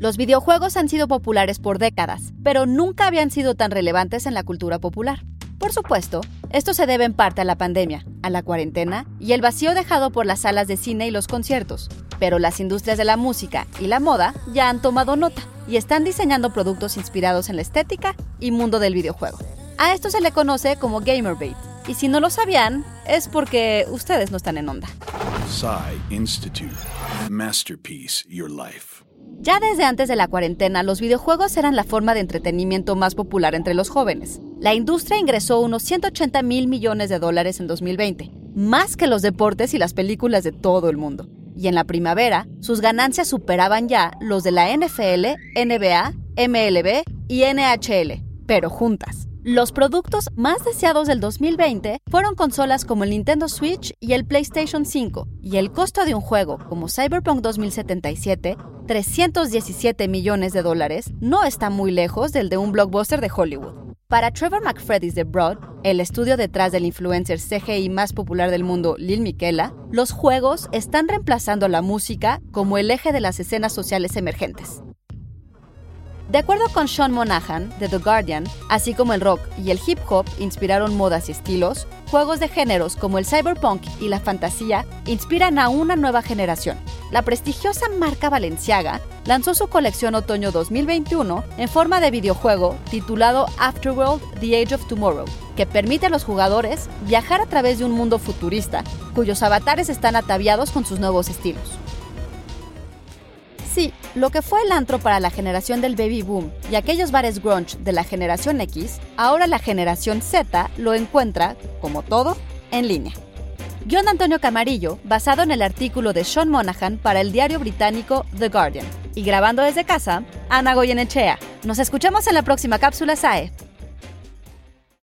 Los 0.00 0.16
videojuegos 0.16 0.76
han 0.76 0.88
sido 0.88 1.08
populares 1.08 1.58
por 1.58 1.80
décadas, 1.80 2.32
pero 2.44 2.66
nunca 2.66 3.08
habían 3.08 3.32
sido 3.32 3.56
tan 3.56 3.72
relevantes 3.72 4.26
en 4.26 4.34
la 4.34 4.44
cultura 4.44 4.78
popular. 4.78 5.24
Por 5.58 5.72
supuesto, 5.72 6.20
esto 6.50 6.72
se 6.72 6.86
debe 6.86 7.04
en 7.04 7.14
parte 7.14 7.40
a 7.40 7.44
la 7.44 7.56
pandemia, 7.56 8.04
a 8.22 8.30
la 8.30 8.44
cuarentena 8.44 9.06
y 9.18 9.32
el 9.32 9.40
vacío 9.40 9.74
dejado 9.74 10.10
por 10.10 10.24
las 10.24 10.42
salas 10.42 10.68
de 10.68 10.76
cine 10.76 11.08
y 11.08 11.10
los 11.10 11.26
conciertos. 11.26 11.88
Pero 12.20 12.38
las 12.38 12.60
industrias 12.60 12.96
de 12.96 13.04
la 13.04 13.16
música 13.16 13.66
y 13.80 13.88
la 13.88 13.98
moda 13.98 14.34
ya 14.52 14.68
han 14.68 14.80
tomado 14.80 15.16
nota 15.16 15.42
y 15.66 15.76
están 15.76 16.04
diseñando 16.04 16.52
productos 16.52 16.96
inspirados 16.96 17.48
en 17.48 17.56
la 17.56 17.62
estética 17.62 18.14
y 18.38 18.52
mundo 18.52 18.78
del 18.78 18.94
videojuego. 18.94 19.38
A 19.78 19.94
esto 19.94 20.10
se 20.10 20.20
le 20.20 20.30
conoce 20.30 20.76
como 20.76 21.00
gamerbait, 21.00 21.56
y 21.88 21.94
si 21.94 22.06
no 22.06 22.20
lo 22.20 22.30
sabían, 22.30 22.84
es 23.06 23.26
porque 23.26 23.84
ustedes 23.90 24.30
no 24.30 24.36
están 24.36 24.58
en 24.58 24.68
onda. 24.68 24.88
Institute. 26.10 26.76
Masterpiece 27.28 28.24
Your 28.28 28.50
Life. 28.50 29.07
Ya 29.40 29.60
desde 29.60 29.84
antes 29.84 30.08
de 30.08 30.16
la 30.16 30.26
cuarentena, 30.26 30.82
los 30.82 31.00
videojuegos 31.00 31.56
eran 31.56 31.76
la 31.76 31.84
forma 31.84 32.12
de 32.12 32.20
entretenimiento 32.20 32.96
más 32.96 33.14
popular 33.14 33.54
entre 33.54 33.74
los 33.74 33.88
jóvenes. 33.88 34.40
La 34.58 34.74
industria 34.74 35.20
ingresó 35.20 35.60
unos 35.60 35.84
180 35.84 36.42
mil 36.42 36.66
millones 36.66 37.08
de 37.08 37.20
dólares 37.20 37.60
en 37.60 37.68
2020, 37.68 38.32
más 38.56 38.96
que 38.96 39.06
los 39.06 39.22
deportes 39.22 39.74
y 39.74 39.78
las 39.78 39.94
películas 39.94 40.42
de 40.42 40.50
todo 40.50 40.90
el 40.90 40.96
mundo. 40.96 41.28
Y 41.56 41.68
en 41.68 41.76
la 41.76 41.84
primavera, 41.84 42.48
sus 42.60 42.80
ganancias 42.80 43.28
superaban 43.28 43.88
ya 43.88 44.12
los 44.20 44.42
de 44.42 44.50
la 44.50 44.76
NFL, 44.76 45.26
NBA, 45.54 46.14
MLB 46.36 47.04
y 47.28 47.44
NHL, 47.44 48.24
pero 48.46 48.70
juntas. 48.70 49.28
Los 49.44 49.70
productos 49.70 50.30
más 50.34 50.64
deseados 50.64 51.06
del 51.06 51.20
2020 51.20 52.00
fueron 52.10 52.34
consolas 52.34 52.84
como 52.84 53.04
el 53.04 53.10
Nintendo 53.10 53.48
Switch 53.48 53.94
y 54.00 54.14
el 54.14 54.26
PlayStation 54.26 54.84
5, 54.84 55.28
y 55.40 55.58
el 55.58 55.70
costo 55.70 56.04
de 56.04 56.16
un 56.16 56.20
juego 56.20 56.58
como 56.68 56.88
Cyberpunk 56.88 57.40
2077 57.40 58.56
317 58.88 60.08
millones 60.08 60.54
de 60.54 60.62
dólares 60.62 61.12
no 61.20 61.44
está 61.44 61.68
muy 61.68 61.92
lejos 61.92 62.32
del 62.32 62.48
de 62.48 62.56
un 62.56 62.72
blockbuster 62.72 63.20
de 63.20 63.30
Hollywood. 63.32 63.74
Para 64.08 64.30
Trevor 64.30 64.64
McFreddy's 64.64 65.14
de 65.14 65.24
Broad, 65.24 65.58
el 65.84 66.00
estudio 66.00 66.38
detrás 66.38 66.72
del 66.72 66.86
influencer 66.86 67.38
CGI 67.38 67.90
más 67.90 68.14
popular 68.14 68.50
del 68.50 68.64
mundo, 68.64 68.96
Lil 68.98 69.20
Miquela, 69.20 69.74
los 69.92 70.10
juegos 70.10 70.70
están 70.72 71.06
reemplazando 71.06 71.68
la 71.68 71.82
música 71.82 72.40
como 72.50 72.78
el 72.78 72.90
eje 72.90 73.12
de 73.12 73.20
las 73.20 73.38
escenas 73.38 73.74
sociales 73.74 74.16
emergentes. 74.16 74.82
De 76.30 76.38
acuerdo 76.38 76.64
con 76.72 76.88
Sean 76.88 77.12
Monahan, 77.12 77.70
de 77.78 77.88
The 77.88 77.98
Guardian, 77.98 78.44
así 78.70 78.94
como 78.94 79.12
el 79.12 79.20
rock 79.20 79.40
y 79.62 79.70
el 79.70 79.80
hip 79.86 79.98
hop 80.08 80.24
inspiraron 80.38 80.96
modas 80.96 81.28
y 81.28 81.32
estilos, 81.32 81.86
juegos 82.10 82.40
de 82.40 82.48
géneros 82.48 82.96
como 82.96 83.18
el 83.18 83.26
cyberpunk 83.26 83.82
y 84.00 84.08
la 84.08 84.20
fantasía 84.20 84.86
inspiran 85.04 85.58
a 85.58 85.68
una 85.68 85.94
nueva 85.94 86.22
generación. 86.22 86.78
La 87.10 87.22
prestigiosa 87.22 87.88
marca 87.88 88.28
Balenciaga 88.28 89.00
lanzó 89.24 89.54
su 89.54 89.68
colección 89.68 90.14
otoño 90.14 90.52
2021 90.52 91.42
en 91.56 91.68
forma 91.68 92.00
de 92.00 92.10
videojuego 92.10 92.76
titulado 92.90 93.46
Afterworld 93.58 94.20
The 94.40 94.62
Age 94.62 94.74
of 94.74 94.86
Tomorrow, 94.88 95.24
que 95.56 95.64
permite 95.64 96.06
a 96.06 96.10
los 96.10 96.24
jugadores 96.24 96.90
viajar 97.06 97.40
a 97.40 97.46
través 97.46 97.78
de 97.78 97.86
un 97.86 97.92
mundo 97.92 98.18
futurista, 98.18 98.84
cuyos 99.14 99.42
avatares 99.42 99.88
están 99.88 100.16
ataviados 100.16 100.70
con 100.70 100.84
sus 100.84 101.00
nuevos 101.00 101.30
estilos. 101.30 101.78
Sí, 103.72 103.94
lo 104.14 104.28
que 104.28 104.42
fue 104.42 104.60
el 104.62 104.72
antro 104.72 104.98
para 104.98 105.18
la 105.18 105.30
generación 105.30 105.80
del 105.80 105.96
baby 105.96 106.22
boom 106.22 106.50
y 106.70 106.74
aquellos 106.74 107.10
bares 107.10 107.42
grunge 107.42 107.78
de 107.78 107.92
la 107.92 108.04
generación 108.04 108.60
X, 108.60 108.98
ahora 109.16 109.46
la 109.46 109.58
generación 109.58 110.20
Z 110.20 110.70
lo 110.76 110.92
encuentra, 110.92 111.56
como 111.80 112.02
todo, 112.02 112.36
en 112.70 112.86
línea. 112.86 113.14
Guión 113.88 114.06
Antonio 114.06 114.38
Camarillo, 114.38 114.98
basado 115.04 115.42
en 115.42 115.50
el 115.50 115.62
artículo 115.62 116.12
de 116.12 116.22
Sean 116.22 116.50
Monahan 116.50 116.98
para 116.98 117.22
el 117.22 117.32
diario 117.32 117.58
británico 117.58 118.26
The 118.38 118.50
Guardian. 118.50 118.84
Y 119.14 119.22
grabando 119.22 119.62
desde 119.62 119.84
casa, 119.84 120.24
Ana 120.50 120.74
Goyenechea. 120.74 121.38
Nos 121.64 121.78
escuchamos 121.78 122.26
en 122.26 122.34
la 122.34 122.42
próxima 122.42 122.78
cápsula 122.78 123.16
SAE. 123.16 123.50